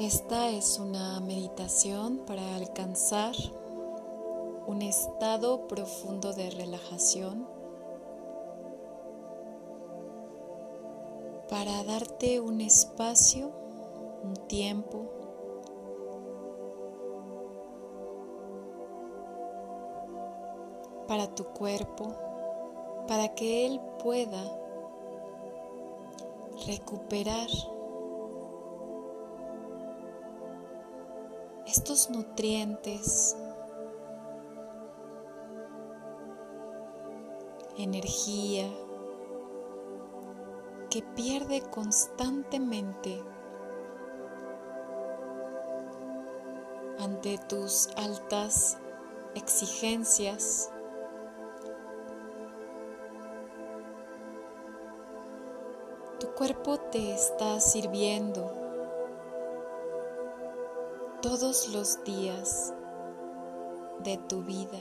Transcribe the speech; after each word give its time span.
Esta 0.00 0.48
es 0.48 0.78
una 0.78 1.20
meditación 1.20 2.20
para 2.26 2.56
alcanzar 2.56 3.34
un 4.66 4.80
estado 4.80 5.68
profundo 5.68 6.32
de 6.32 6.48
relajación, 6.48 7.46
para 11.50 11.84
darte 11.84 12.40
un 12.40 12.62
espacio, 12.62 13.52
un 14.22 14.36
tiempo 14.48 15.04
para 21.06 21.34
tu 21.34 21.44
cuerpo, 21.44 22.14
para 23.06 23.34
que 23.34 23.66
él 23.66 23.78
pueda 24.02 24.42
recuperar 26.66 27.50
estos 31.70 32.10
nutrientes, 32.10 33.36
energía 37.76 38.68
que 40.90 41.00
pierde 41.14 41.62
constantemente 41.70 43.22
ante 46.98 47.38
tus 47.38 47.88
altas 47.96 48.76
exigencias. 49.36 50.72
Tu 56.18 56.26
cuerpo 56.34 56.78
te 56.78 57.14
está 57.14 57.60
sirviendo 57.60 58.59
todos 61.22 61.68
los 61.68 62.02
días 62.04 62.72
de 64.02 64.16
tu 64.16 64.42
vida. 64.42 64.78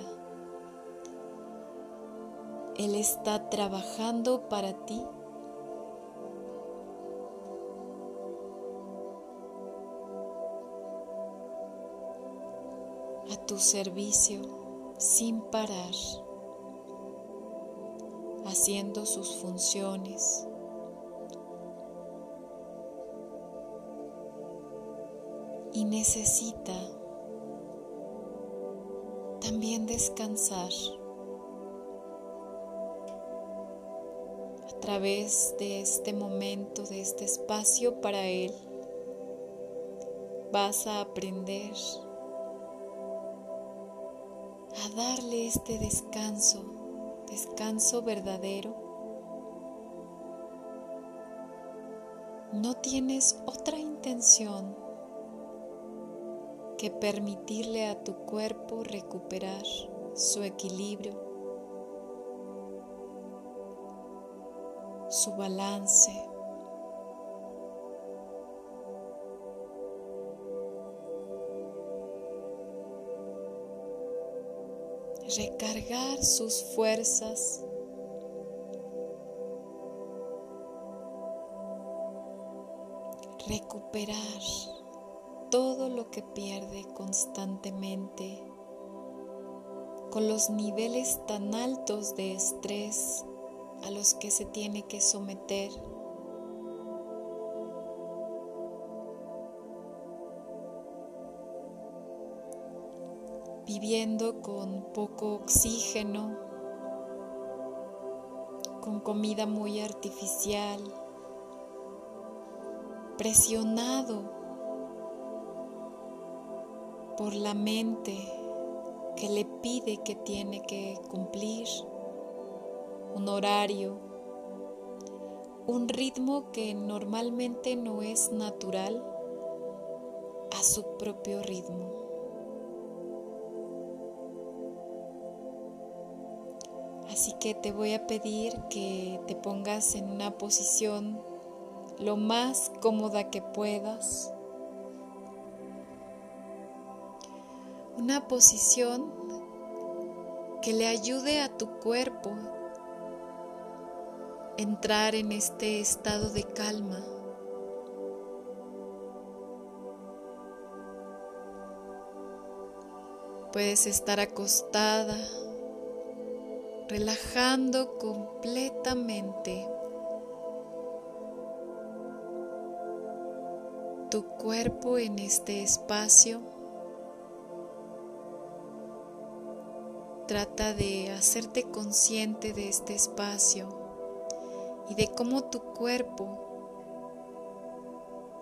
Él 2.78 2.96
está 2.96 3.50
trabajando 3.50 4.48
para 4.48 4.74
ti. 4.86 5.02
a 13.32 13.46
tu 13.46 13.60
servicio 13.60 14.42
sin 14.98 15.42
parar, 15.52 15.94
haciendo 18.46 19.06
sus 19.06 19.36
funciones. 19.36 20.49
Y 25.74 25.86
necesita 25.86 26.74
también 29.42 29.86
descansar 29.86 30.70
a 34.68 34.80
través 34.80 35.56
de 35.60 35.82
este 35.82 36.14
momento, 36.14 36.84
de 36.84 37.02
este 37.02 37.26
espacio 37.26 38.02
para 38.02 38.26
Él. 38.26 38.54
Vas 40.52 40.88
a 40.88 41.02
aprender 41.02 41.74
a 44.84 44.96
darle 44.96 45.48
este 45.48 45.78
descanso, 45.78 46.64
descanso 47.28 48.02
verdadero. 48.02 48.76
No 52.52 52.76
tienes 52.76 53.40
otra 53.46 53.78
intención 53.78 54.89
que 56.80 56.90
permitirle 56.90 57.90
a 57.90 58.04
tu 58.06 58.16
cuerpo 58.26 58.84
recuperar 58.86 59.66
su 60.14 60.44
equilibrio, 60.44 61.12
su 65.10 65.36
balance. 65.36 66.12
recargar 75.38 76.24
sus 76.24 76.64
fuerzas 76.74 77.64
recuperar 83.48 84.69
todo 85.50 85.90
lo 85.90 86.12
que 86.12 86.22
pierde 86.22 86.86
constantemente 86.94 88.44
con 90.12 90.28
los 90.28 90.50
niveles 90.50 91.20
tan 91.28 91.56
altos 91.56 92.16
de 92.16 92.34
estrés 92.34 93.26
a 93.84 93.92
los 93.92 94.14
que 94.14 94.32
se 94.32 94.46
tiene 94.46 94.84
que 94.84 95.02
someter. 95.02 95.72
viviendo 103.66 104.42
con 104.42 104.92
poco 104.94 105.36
oxígeno, 105.36 106.36
con 108.82 109.00
comida 109.00 109.46
muy 109.46 109.80
artificial, 109.80 110.82
presionado 113.16 114.39
por 117.20 117.36
la 117.36 117.54
mente 117.54 118.18
que 119.18 119.28
le 119.28 119.44
pide 119.44 119.98
que 120.06 120.16
tiene 120.16 120.62
que 120.62 120.98
cumplir 121.10 121.68
un 123.14 123.28
horario, 123.28 124.00
un 125.68 125.90
ritmo 125.90 126.50
que 126.54 126.74
normalmente 126.74 127.76
no 127.76 128.02
es 128.02 128.32
natural 128.32 129.04
a 130.58 130.64
su 130.64 130.96
propio 130.98 131.44
ritmo. 131.44 131.92
Así 137.12 137.34
que 137.42 137.54
te 137.54 137.74
voy 137.74 137.96
a 137.96 138.08
pedir 138.08 138.54
que 138.70 139.20
te 139.28 139.36
pongas 139.36 139.94
en 139.96 140.10
una 140.10 140.38
posición 140.38 141.22
lo 142.00 142.16
más 142.16 142.72
cómoda 142.80 143.30
que 143.30 143.42
puedas. 143.42 144.34
Una 148.00 148.30
posición 148.30 149.12
que 150.62 150.72
le 150.72 150.88
ayude 150.88 151.42
a 151.42 151.50
tu 151.50 151.68
cuerpo 151.80 152.32
entrar 154.58 155.16
en 155.16 155.34
este 155.34 155.82
estado 155.82 156.30
de 156.30 156.44
calma. 156.44 157.04
Puedes 163.52 163.86
estar 163.86 164.22
acostada, 164.22 165.18
relajando 166.88 167.98
completamente 167.98 169.68
tu 174.10 174.24
cuerpo 174.24 174.98
en 174.98 175.20
este 175.20 175.64
espacio. 175.64 176.59
Trata 180.30 180.76
de 180.76 181.12
hacerte 181.12 181.64
consciente 181.72 182.54
de 182.54 182.70
este 182.70 182.94
espacio 182.94 183.68
y 184.88 184.94
de 184.94 185.08
cómo 185.08 185.46
tu 185.46 185.60
cuerpo 185.74 186.38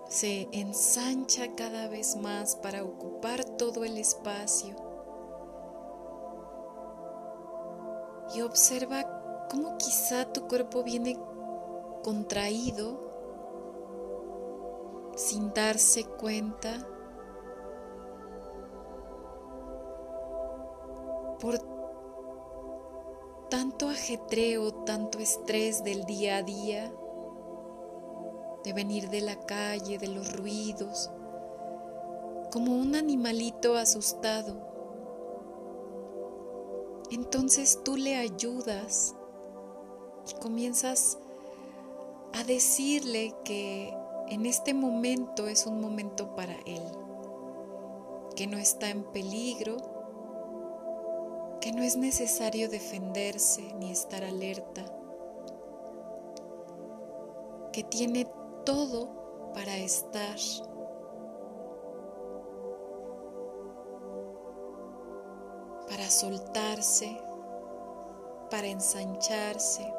se 0.06 0.50
ensancha 0.52 1.54
cada 1.54 1.88
vez 1.88 2.16
más 2.16 2.56
para 2.56 2.84
ocupar 2.84 3.42
todo 3.42 3.84
el 3.84 3.96
espacio. 3.96 4.76
Y 8.34 8.42
observa 8.42 9.46
cómo 9.50 9.78
quizá 9.78 10.30
tu 10.30 10.46
cuerpo 10.46 10.82
viene 10.82 11.18
contraído 12.04 13.00
sin 15.16 15.54
darse 15.54 16.04
cuenta 16.04 16.86
por 21.40 21.77
tanto 23.48 23.88
ajetreo, 23.88 24.72
tanto 24.84 25.18
estrés 25.18 25.82
del 25.82 26.04
día 26.04 26.36
a 26.36 26.42
día, 26.42 26.92
de 28.64 28.72
venir 28.72 29.08
de 29.08 29.22
la 29.22 29.36
calle, 29.36 29.98
de 29.98 30.08
los 30.08 30.32
ruidos, 30.36 31.10
como 32.52 32.76
un 32.76 32.94
animalito 32.94 33.76
asustado. 33.76 34.56
Entonces 37.10 37.80
tú 37.84 37.96
le 37.96 38.16
ayudas 38.16 39.14
y 40.28 40.34
comienzas 40.40 41.18
a 42.34 42.44
decirle 42.44 43.34
que 43.44 43.96
en 44.28 44.44
este 44.44 44.74
momento 44.74 45.48
es 45.48 45.66
un 45.66 45.80
momento 45.80 46.34
para 46.36 46.54
Él, 46.66 46.82
que 48.36 48.46
no 48.46 48.58
está 48.58 48.90
en 48.90 49.04
peligro, 49.04 49.78
que 51.60 51.72
no 51.72 51.82
es 51.82 51.96
necesario 51.96 52.68
defenderse 52.68 53.62
ni 53.78 53.90
estar 53.90 54.24
alerta, 54.24 54.84
que 57.72 57.82
tiene 57.82 58.26
todo 58.64 59.52
para 59.54 59.76
estar 59.76 60.36
para 65.88 66.10
soltarse, 66.10 67.18
para 68.50 68.66
ensancharse. 68.68 69.92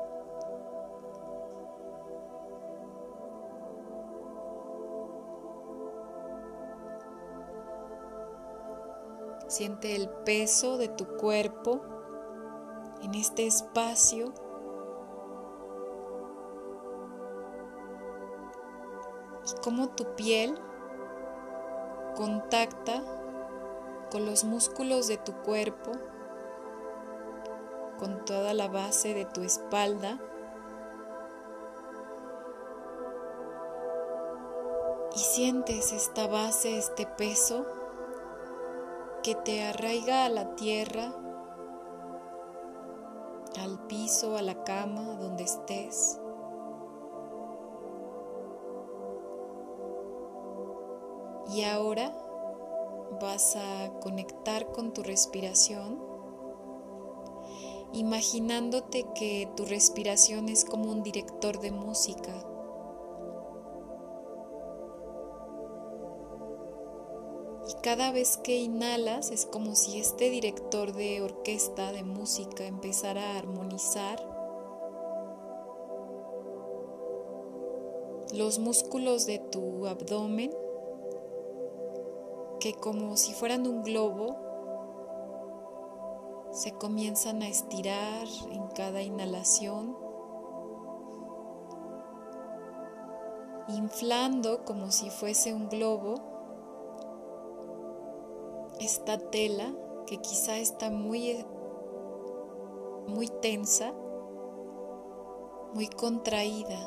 Siente 9.50 9.96
el 9.96 10.08
peso 10.10 10.78
de 10.78 10.90
tu 10.90 11.08
cuerpo 11.18 11.82
en 13.02 13.16
este 13.16 13.48
espacio. 13.48 14.32
Y 19.48 19.60
cómo 19.64 19.90
tu 19.90 20.16
piel 20.16 20.54
contacta 22.16 23.02
con 24.12 24.28
los 24.28 24.44
músculos 24.44 25.08
de 25.08 25.18
tu 25.18 25.34
cuerpo, 25.42 25.94
con 27.98 28.24
toda 28.26 28.54
la 28.54 28.68
base 28.68 29.16
de 29.16 29.26
tu 29.26 29.42
espalda. 29.42 30.20
Y 35.16 35.18
sientes 35.18 35.92
esta 35.92 36.28
base, 36.28 36.78
este 36.78 37.08
peso 37.08 37.79
que 39.22 39.36
te 39.36 39.64
arraiga 39.64 40.26
a 40.26 40.30
la 40.30 40.56
tierra, 40.56 41.14
al 43.60 43.86
piso, 43.88 44.38
a 44.38 44.42
la 44.42 44.64
cama, 44.64 45.18
donde 45.20 45.44
estés. 45.44 46.20
Y 51.54 51.64
ahora 51.64 52.16
vas 53.20 53.56
a 53.56 53.92
conectar 54.02 54.72
con 54.72 54.94
tu 54.94 55.04
respiración, 55.04 56.00
imaginándote 57.92 59.08
que 59.16 59.50
tu 59.56 59.66
respiración 59.66 60.48
es 60.48 60.64
como 60.64 60.92
un 60.92 61.02
director 61.02 61.60
de 61.60 61.72
música. 61.72 62.49
Cada 67.82 68.12
vez 68.12 68.38
que 68.38 68.58
inhalas 68.58 69.32
es 69.32 69.46
como 69.46 69.76
si 69.76 70.00
este 70.00 70.30
director 70.30 70.92
de 70.94 71.22
orquesta 71.22 71.92
de 71.92 72.04
música 72.04 72.66
empezara 72.66 73.34
a 73.34 73.38
armonizar 73.38 74.20
los 78.34 78.60
músculos 78.60 79.26
de 79.26 79.40
tu 79.40 79.88
abdomen 79.88 80.52
que 82.60 82.74
como 82.74 83.16
si 83.16 83.34
fueran 83.34 83.66
un 83.66 83.84
globo 83.84 84.36
se 86.52 86.74
comienzan 86.74 87.42
a 87.42 87.48
estirar 87.48 88.28
en 88.52 88.68
cada 88.70 89.02
inhalación, 89.02 89.96
inflando 93.70 94.66
como 94.66 94.92
si 94.92 95.10
fuese 95.10 95.54
un 95.54 95.70
globo 95.70 96.39
esta 98.80 99.18
tela 99.18 99.74
que 100.08 100.18
quizá 100.18 100.58
está 100.58 100.90
muy 100.90 101.46
muy 103.08 103.28
tensa, 103.28 103.94
muy 105.74 105.88
contraída. 105.88 106.78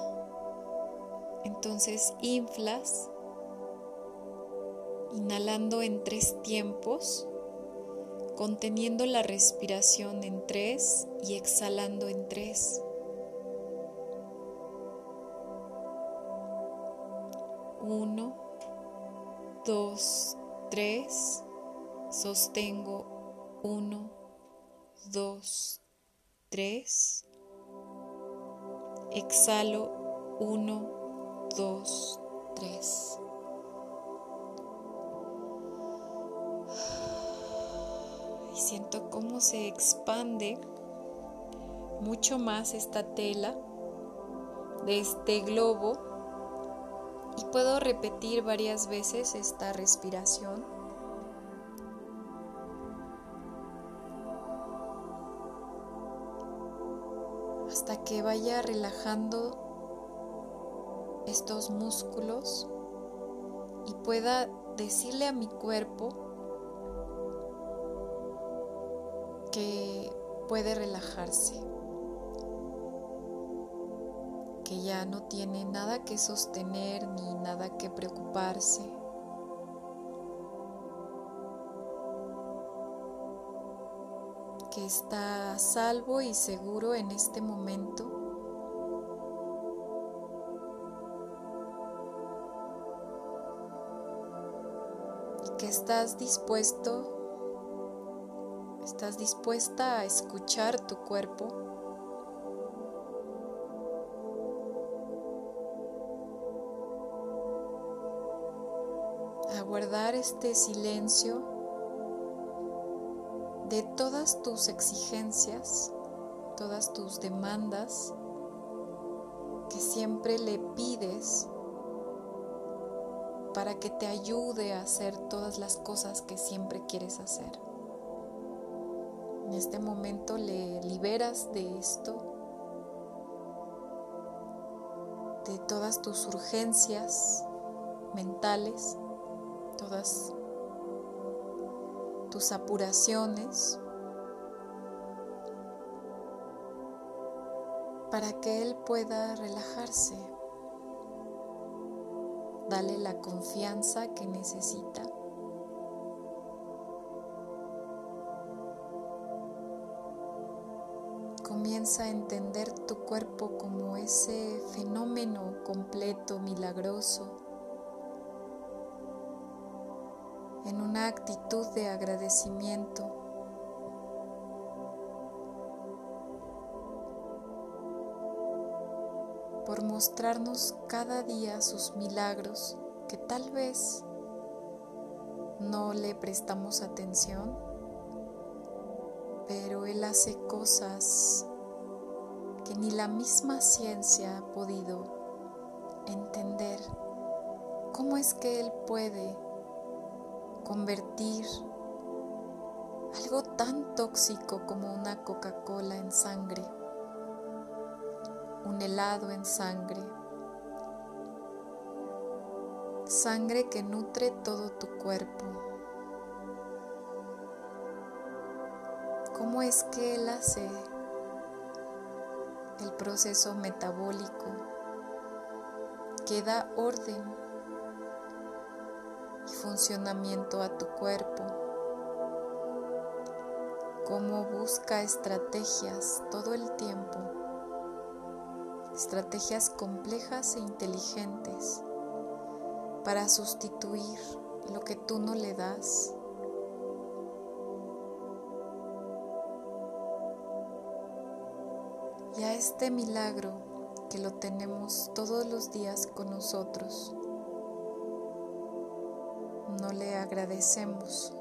Entonces 1.45 2.15
inflas 2.21 3.11
inhalando 5.13 5.83
en 5.83 6.03
tres 6.05 6.41
tiempos, 6.43 7.29
conteniendo 8.37 9.05
la 9.05 9.23
respiración 9.23 10.25
en 10.25 10.47
tres 10.47 11.07
y 11.23 11.35
exhalando 11.35 12.09
en 12.09 12.29
tres. 12.29 12.83
Uno, 17.81 18.37
dos, 19.67 20.37
tres, 20.71 21.45
sostengo 22.13 23.61
uno, 23.63 24.11
dos, 25.11 25.81
tres, 26.51 27.25
exhalo 29.13 30.37
uno, 30.39 31.49
dos, 31.57 32.21
tres. 32.55 33.19
siento 38.55 39.11
cómo 39.11 39.41
se 39.41 39.67
expande 39.67 40.59
mucho 42.01 42.39
más 42.39 42.75
esta 42.75 43.15
tela 43.15 43.55
de 44.87 45.01
este 45.01 45.41
globo 45.41 45.93
y 47.37 47.45
puedo 47.47 47.81
repetir 47.81 48.43
varias 48.43 48.89
veces 48.89 49.35
esta 49.35 49.73
respiración. 49.73 50.72
Hasta 57.73 58.05
que 58.05 58.21
vaya 58.21 58.61
relajando 58.61 59.59
estos 61.27 61.71
músculos 61.71 62.69
y 63.87 63.95
pueda 64.05 64.47
decirle 64.77 65.27
a 65.27 65.33
mi 65.33 65.47
cuerpo 65.47 66.11
que 69.53 70.13
puede 70.49 70.75
relajarse, 70.75 71.59
que 74.65 74.83
ya 74.83 75.07
no 75.07 75.23
tiene 75.23 75.65
nada 75.65 76.05
que 76.05 76.19
sostener 76.19 77.09
ni 77.09 77.33
nada 77.37 77.79
que 77.79 77.89
preocuparse. 77.89 78.83
Está 84.85 85.59
salvo 85.59 86.21
y 86.21 86.35
seguro 86.35 86.95
en 86.95 87.11
este 87.11 87.41
momento. 87.41 88.19
Que 95.59 95.67
estás 95.69 96.19
dispuesto 96.19 97.23
¿Estás 98.85 99.17
dispuesta 99.17 100.01
a 100.01 100.05
escuchar 100.05 100.81
tu 100.89 100.97
cuerpo? 100.97 101.47
A 109.57 109.63
guardar 109.63 110.17
este 110.17 110.57
silencio 110.57 111.52
de 113.73 113.83
todas 113.83 114.43
tus 114.43 114.69
exigencias, 114.69 115.91
todas 116.59 116.93
tus 116.93 117.21
demandas 117.21 118.13
que 119.71 119.79
siempre 119.79 120.39
le 120.39 120.59
pides 120.77 121.49
para 123.55 123.81
que 123.81 123.89
te 123.89 124.07
ayude 124.07 124.75
a 124.75 124.83
hacer 124.83 125.17
todas 125.31 125.59
las 125.59 125.79
cosas 125.79 126.21
que 126.21 126.37
siempre 126.37 126.85
quieres 126.87 127.19
hacer. 127.19 127.51
En 129.47 129.55
este 129.55 129.79
momento 129.79 130.37
le 130.37 130.83
liberas 130.83 131.51
de 131.55 131.79
esto, 131.79 132.13
de 135.47 135.59
todas 135.61 136.03
tus 136.03 136.27
urgencias 136.27 137.43
mentales, 138.13 138.99
todas 139.79 140.35
tus 142.33 142.51
apuraciones, 142.51 143.79
para 148.11 148.33
que 148.41 148.63
Él 148.63 148.75
pueda 148.87 149.37
relajarse. 149.37 150.17
Dale 152.71 152.97
la 152.97 153.21
confianza 153.21 154.15
que 154.15 154.27
necesita. 154.27 155.03
Comienza 161.47 162.05
a 162.05 162.09
entender 162.09 162.73
tu 162.73 163.05
cuerpo 163.05 163.59
como 163.59 163.99
ese 163.99 164.63
fenómeno 164.75 165.63
completo, 165.65 166.39
milagroso, 166.41 167.42
en 170.65 170.81
una 170.81 171.07
actitud 171.09 171.67
de 171.75 171.89
agradecimiento. 171.89 173.23
por 179.67 179.85
mostrarnos 179.85 180.75
cada 180.89 181.23
día 181.23 181.63
sus 181.63 181.97
milagros 181.97 182.77
que 183.09 183.17
tal 183.17 183.51
vez 183.53 184.05
no 185.61 185.95
le 185.95 186.15
prestamos 186.15 186.83
atención, 186.83 187.57
pero 189.47 189.87
Él 189.87 190.03
hace 190.05 190.37
cosas 190.47 191.47
que 192.65 192.75
ni 192.75 192.91
la 192.91 193.09
misma 193.09 193.61
ciencia 193.61 194.39
ha 194.39 194.53
podido 194.53 196.03
entender. 196.07 196.81
¿Cómo 197.95 198.17
es 198.17 198.35
que 198.35 198.61
Él 198.61 198.73
puede 198.87 199.37
convertir 200.73 201.45
algo 203.15 203.43
tan 203.43 203.95
tóxico 203.95 204.65
como 204.65 204.95
una 204.95 205.23
Coca-Cola 205.23 205.99
en 205.99 206.11
sangre, 206.11 206.65
un 208.65 208.81
helado 208.81 209.31
en 209.31 209.45
sangre, 209.45 210.01
sangre 213.05 213.69
que 213.69 213.83
nutre 213.83 214.31
todo 214.43 214.71
tu 214.71 214.87
cuerpo. 214.97 215.45
¿Cómo 219.37 219.61
es 219.61 219.85
que 219.93 220.15
Él 220.15 220.27
hace 220.31 220.67
el 222.81 222.93
proceso 222.95 223.55
metabólico 223.57 224.47
que 226.27 226.41
da 226.41 226.73
orden 226.77 227.42
funcionamiento 229.47 230.63
a 230.63 230.77
tu 230.79 230.87
cuerpo? 230.99 231.43
¿Cómo 234.07 234.45
busca 234.45 235.03
estrategias 235.03 236.23
todo 236.31 236.55
el 236.55 236.71
tiempo? 236.77 237.19
Estrategias 238.95 239.71
complejas 239.71 240.57
e 240.57 240.61
inteligentes 240.61 241.83
para 243.05 243.29
sustituir 243.29 244.19
lo 244.73 244.81
que 244.81 244.97
tú 244.97 245.19
no 245.19 245.35
le 245.35 245.55
das. 245.55 246.15
Y 252.37 252.45
a 252.45 252.55
este 252.55 252.91
milagro 252.91 254.07
que 254.11 254.19
lo 254.19 254.33
tenemos 254.33 255.11
todos 255.15 255.47
los 255.47 255.71
días 255.71 256.07
con 256.07 256.31
nosotros, 256.31 257.15
agradecemos, 260.23 261.35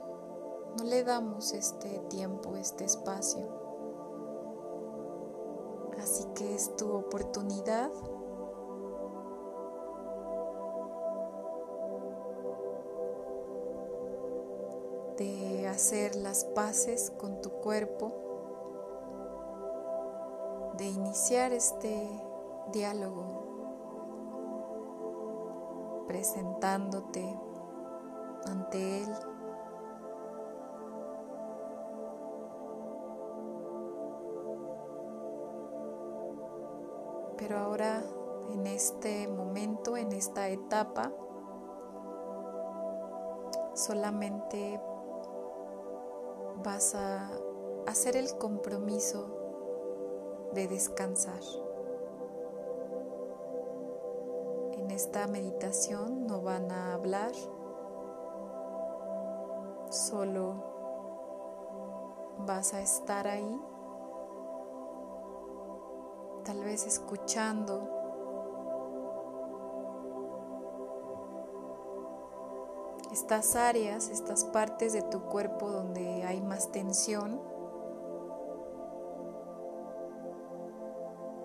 no 0.77 0.83
le 0.83 1.03
damos 1.03 1.53
este 1.53 1.99
tiempo, 2.09 2.55
este 2.55 2.85
espacio. 2.85 3.47
Así 6.01 6.25
que 6.35 6.55
es 6.55 6.75
tu 6.75 6.91
oportunidad. 6.91 7.91
De 15.17 15.67
hacer 15.67 16.15
las 16.15 16.45
paces 16.45 17.11
con 17.11 17.41
tu 17.41 17.51
cuerpo, 17.51 18.11
de 20.77 20.89
iniciar 20.89 21.53
este 21.53 22.09
diálogo. 22.71 23.41
Presentándote 26.07 27.37
ante 28.45 29.03
Él. 29.03 29.09
Pero 37.37 37.57
ahora, 37.57 38.03
en 38.51 38.67
este 38.67 39.27
momento, 39.27 39.97
en 39.97 40.11
esta 40.11 40.49
etapa, 40.49 41.11
solamente 43.73 44.79
vas 46.63 46.93
a 46.93 47.31
hacer 47.87 48.15
el 48.15 48.37
compromiso 48.37 49.41
de 50.53 50.67
descansar. 50.67 51.41
En 54.73 54.91
esta 54.91 55.27
meditación 55.27 56.27
no 56.27 56.41
van 56.41 56.71
a 56.71 56.93
hablar, 56.93 57.31
solo 60.11 60.55
vas 62.45 62.73
a 62.73 62.81
estar 62.81 63.27
ahí, 63.27 63.61
tal 66.43 66.61
vez 66.65 66.85
escuchando 66.85 67.87
estas 73.13 73.55
áreas, 73.55 74.09
estas 74.09 74.43
partes 74.43 74.91
de 74.91 75.01
tu 75.01 75.21
cuerpo 75.21 75.69
donde 75.69 76.25
hay 76.25 76.41
más 76.41 76.73
tensión. 76.73 77.39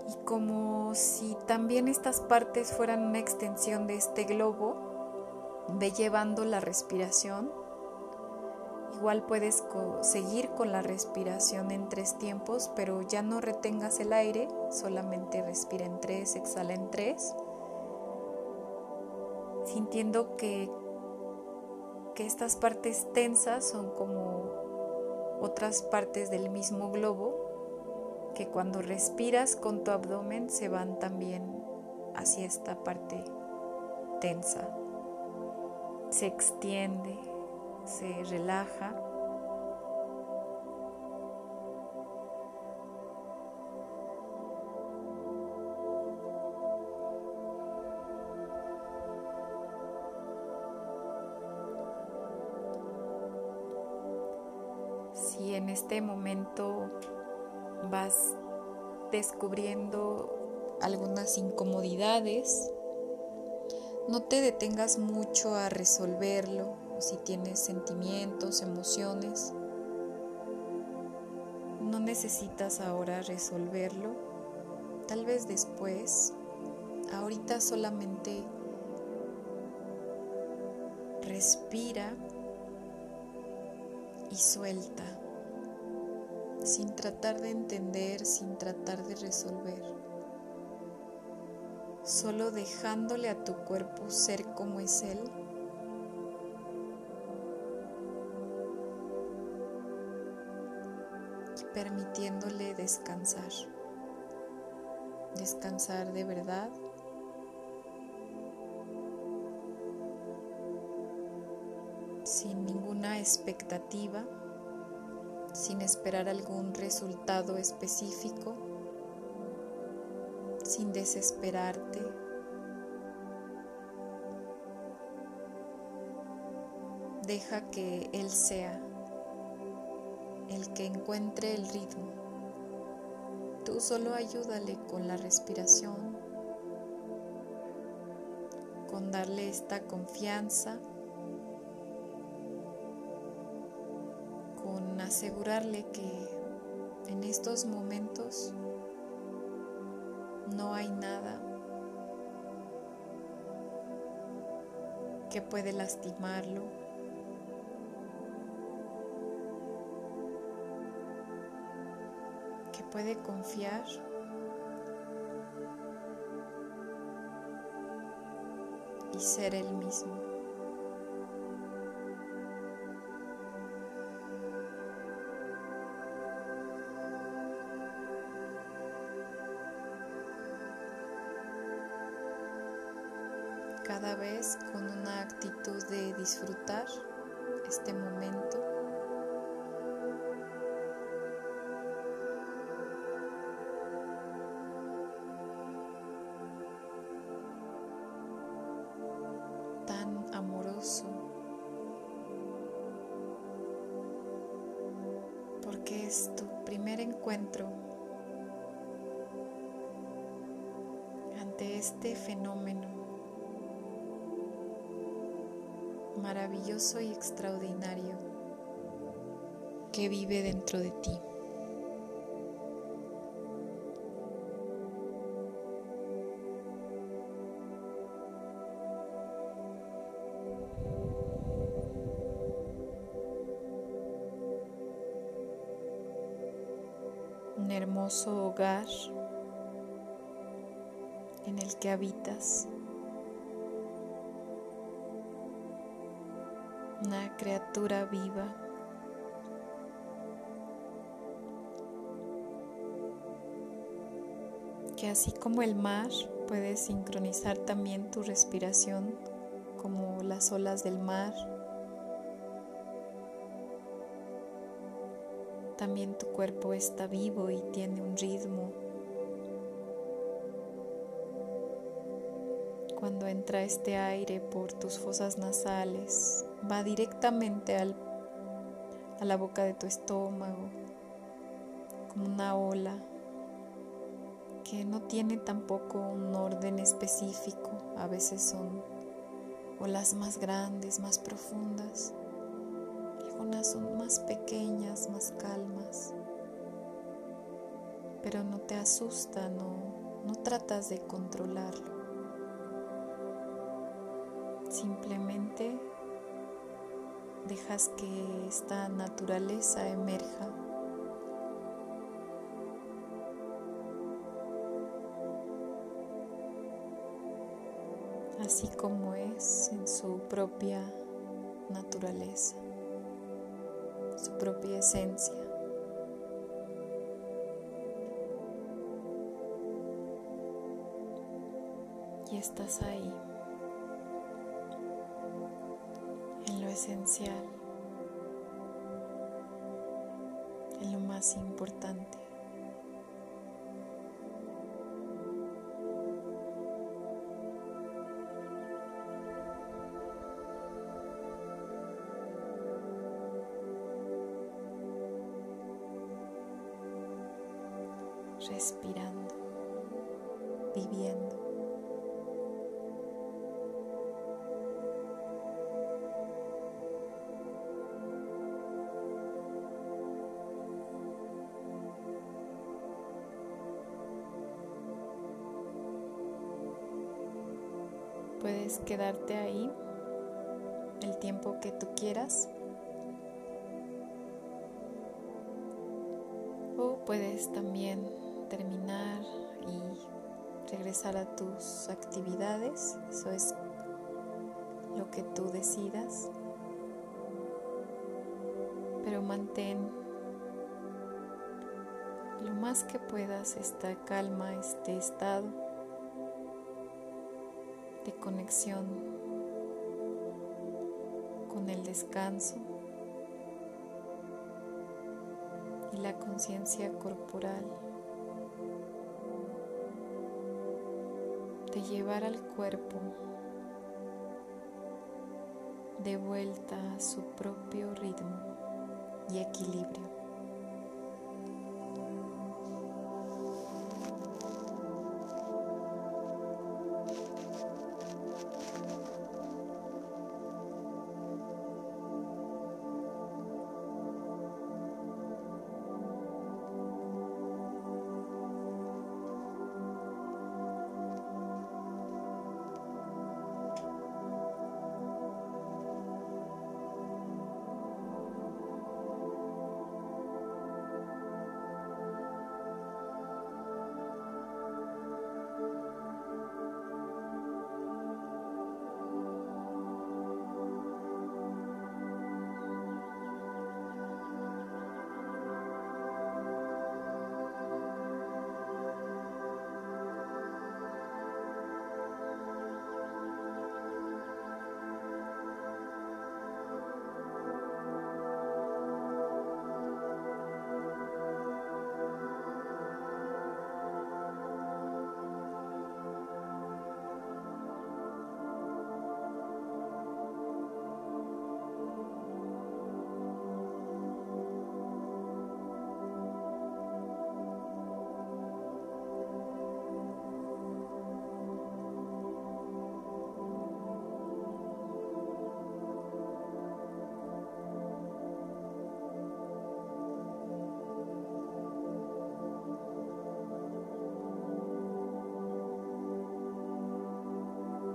Y 0.09 0.25
como 0.25 0.93
si 0.97 1.37
también 1.47 1.87
estas 1.87 2.21
partes 2.21 2.73
fueran 2.73 3.05
una 3.05 3.21
extensión 3.21 3.87
de 3.87 3.95
este 3.95 4.25
globo, 4.25 4.75
ve 5.69 5.93
llevando 5.93 6.45
la 6.45 6.59
respiración. 6.59 7.66
Igual 8.97 9.25
puedes 9.25 9.65
seguir 10.03 10.49
con 10.51 10.73
la 10.73 10.83
respiración 10.83 11.71
en 11.71 11.89
tres 11.89 12.19
tiempos, 12.19 12.71
pero 12.75 13.03
ya 13.03 13.23
no 13.23 13.41
retengas 13.41 14.01
el 14.01 14.13
aire, 14.13 14.49
solamente 14.71 15.43
respira 15.43 15.85
en 15.85 16.01
tres, 16.01 16.35
exhala 16.35 16.75
en 16.75 16.91
tres, 16.91 17.35
sintiendo 19.67 20.37
que 20.37 20.71
que 22.17 22.25
estas 22.25 22.57
partes 22.57 23.07
tensas 23.13 23.69
son 23.69 23.91
como 23.91 24.51
otras 25.43 25.83
partes 25.83 26.31
del 26.31 26.49
mismo 26.49 26.91
globo 26.91 28.33
que 28.35 28.49
cuando 28.49 28.81
respiras 28.81 29.55
con 29.55 29.85
tu 29.85 29.91
abdomen 29.91 30.49
se 30.49 30.71
van 30.71 30.99
también 30.99 31.63
hacia 32.15 32.47
esta 32.47 32.83
parte 32.83 33.23
tensa. 34.23 34.75
Se 36.09 36.27
extiende, 36.27 37.19
se 37.87 38.25
relaja. 38.25 38.95
Si 55.15 55.55
en 55.55 55.69
este 55.69 56.01
momento 56.01 56.91
vas 57.91 58.35
descubriendo 59.13 60.77
algunas 60.83 61.39
incomodidades, 61.39 62.73
no 64.09 64.23
te 64.23 64.41
detengas 64.41 64.99
mucho 64.99 65.55
a 65.55 65.69
resolverlo, 65.69 66.86
si 66.99 67.17
tienes 67.19 67.59
sentimientos, 67.59 68.63
emociones. 68.63 69.53
No 71.81 72.01
necesitas 72.01 72.81
ahora 72.81 73.23
resolverlo, 73.23 74.11
tal 75.07 75.25
vez 75.25 75.47
después. 75.47 76.33
Ahorita 77.13 77.61
solamente 77.61 78.43
respira 81.23 82.17
y 84.31 84.37
suelta 84.37 85.05
sin 86.67 86.95
tratar 86.97 87.41
de 87.41 87.51
entender, 87.51 88.27
sin 88.27 88.59
tratar 88.59 89.05
de 89.05 89.15
resolver, 89.15 89.83
solo 92.03 92.51
dejándole 92.51 93.29
a 93.29 93.45
tu 93.45 93.55
cuerpo 93.65 94.11
ser 94.11 94.45
como 94.55 94.81
es 94.81 95.03
Él. 95.03 95.21
Permitiéndole 101.77 102.73
descansar, 102.73 103.53
descansar 105.37 106.11
de 106.15 106.25
verdad. 106.25 106.71
sin 112.25 112.65
ninguna 112.65 113.21
expectativa 113.21 114.25
sin 115.53 115.81
esperar 115.81 116.29
algún 116.29 116.75
resultado 116.75 117.57
específico, 117.57 118.55
sin 120.65 120.93
desesperarte. 120.93 122.01
deja 127.27 127.69
que 127.71 128.09
Él 128.13 128.31
sea 128.31 128.81
el 130.49 130.73
que 130.73 130.87
encuentre 130.87 131.55
el 131.55 131.69
ritmo. 131.69 132.07
Tú 133.65 133.81
solo 133.81 134.15
ayúdale 134.15 134.79
con 134.89 135.09
la 135.09 135.17
respiración, 135.17 136.17
con 138.91 139.11
darle 139.11 139.49
esta 139.49 139.83
confianza, 139.83 140.79
con 144.63 145.01
asegurarle 145.01 145.85
que 145.93 146.29
en 147.09 147.25
estos 147.25 147.67
momentos 147.67 148.53
no 150.55 150.75
hay 150.75 150.89
nada 150.89 151.41
que 155.31 155.43
puede 155.43 155.73
lastimarlo. 155.73 156.86
Que 162.77 162.85
puede 162.85 163.17
confiar. 163.23 163.85
Y 169.15 169.19
ser 169.19 169.55
el 169.55 169.73
mismo. 169.77 170.37
cada 183.87 184.17
vez 184.17 184.59
con 184.73 184.83
una 184.83 185.23
actitud 185.23 185.83
de 185.87 186.13
disfrutar 186.15 186.87
este 187.67 187.95
momento. 187.95 188.76
Porque 205.67 206.07
es 206.07 206.31
tu 206.37 206.45
primer 206.65 207.01
encuentro 207.01 207.67
ante 211.41 211.77
este 211.77 212.15
fenómeno 212.15 212.87
maravilloso 216.23 217.01
y 217.01 217.09
extraordinario 217.09 218.17
que 219.93 220.09
vive 220.09 220.43
dentro 220.43 220.79
de 220.79 220.93
ti. 220.93 221.19
En 241.47 241.59
el 241.59 241.77
que 241.79 241.91
habitas. 241.91 242.69
una 247.05 247.37
criatura 247.37 248.05
viva. 248.05 248.55
Que 254.97 255.11
así 255.11 255.33
como 255.33 255.63
el 255.63 255.75
mar 255.75 256.09
puedes 256.49 256.87
sincronizar 256.87 257.59
también 257.59 258.11
tu 258.11 258.23
respiración 258.23 259.15
como 259.81 260.23
las 260.23 260.53
olas 260.53 260.83
del 260.85 260.99
mar. 260.99 261.35
También 265.87 266.19
tu 266.19 266.27
cuerpo 266.27 266.73
está 266.73 267.07
vivo 267.07 267.49
y 267.49 267.61
tiene 267.71 268.03
un 268.03 268.17
ritmo 268.17 268.73
cuando 272.99 273.29
entra 273.29 273.63
este 273.63 273.97
aire 273.97 274.41
por 274.41 274.73
tus 274.73 274.99
fosas 274.99 275.39
nasales, 275.39 276.45
va 276.69 276.83
directamente 276.83 277.77
al, 277.77 277.95
a 279.21 279.25
la 279.25 279.37
boca 279.37 279.63
de 279.63 279.75
tu 279.75 279.87
estómago, 279.87 280.71
como 282.09 282.27
una 282.27 282.57
ola 282.57 282.99
que 284.69 284.85
no 284.85 285.03
tiene 285.03 285.37
tampoco 285.37 286.01
un 286.01 286.35
orden 286.35 286.81
específico. 286.81 287.71
A 287.97 288.09
veces 288.09 288.43
son 288.43 288.83
olas 289.79 290.15
más 290.15 290.39
grandes, 290.39 290.99
más 290.99 291.21
profundas. 291.21 292.13
Son 293.67 293.99
más 293.99 294.21
pequeñas, 294.21 295.11
más 295.11 295.35
calmas. 295.41 296.15
Pero 298.23 298.45
no 298.45 298.61
te 298.61 298.77
asusta, 298.77 299.49
no, 299.49 300.23
no 300.25 300.35
tratas 300.37 300.89
de 300.89 301.01
controlarlo. 301.01 301.97
Simplemente 304.71 305.77
dejas 307.49 307.91
que 307.97 308.47
esta 308.47 308.89
naturaleza 308.89 309.89
emerja. 309.89 310.49
así 318.45 318.69
como 318.77 319.15
es 319.15 319.71
en 319.73 319.89
su 319.89 320.21
propia 320.29 320.81
naturaleza, 321.69 322.55
su 324.27 324.39
propia 324.39 324.79
esencia. 324.79 325.35
Y 332.31 332.37
estás 332.37 332.83
ahí. 332.83 333.13
esencial, 336.77 337.33
en 340.83 340.93
lo 340.93 341.01
más 341.01 341.37
importante. 341.39 342.26
Puedes 378.47 378.79
quedarte 378.79 379.37
ahí 379.37 379.73
el 381.03 381.19
tiempo 381.19 381.59
que 381.61 381.73
tú 381.73 381.89
quieras. 381.97 382.49
O 386.79 386.99
puedes 387.05 387.53
también 387.53 388.09
terminar 388.49 389.21
y 389.67 390.71
regresar 390.71 391.17
a 391.17 391.35
tus 391.35 391.89
actividades. 391.89 392.97
Eso 393.11 393.33
es 393.33 393.53
lo 394.97 395.11
que 395.11 395.25
tú 395.25 395.51
decidas. 395.51 396.31
Pero 399.05 399.23
mantén 399.23 399.91
lo 402.45 402.55
más 402.55 402.85
que 402.85 403.01
puedas 403.01 403.57
esta 403.57 403.97
calma, 404.05 404.55
este 404.55 404.97
estado 404.97 405.66
de 408.07 408.13
conexión 408.13 408.87
con 411.53 411.69
el 411.69 411.83
descanso 411.83 412.55
y 415.93 415.97
la 415.97 416.17
conciencia 416.17 416.93
corporal, 417.01 417.65
de 421.75 421.83
llevar 421.83 422.23
al 422.23 422.39
cuerpo 422.55 422.97
de 426.05 426.17
vuelta 426.17 426.77
a 426.95 427.01
su 427.01 427.23
propio 427.33 427.93
ritmo 427.95 428.37
y 429.31 429.39
equilibrio. 429.39 430.16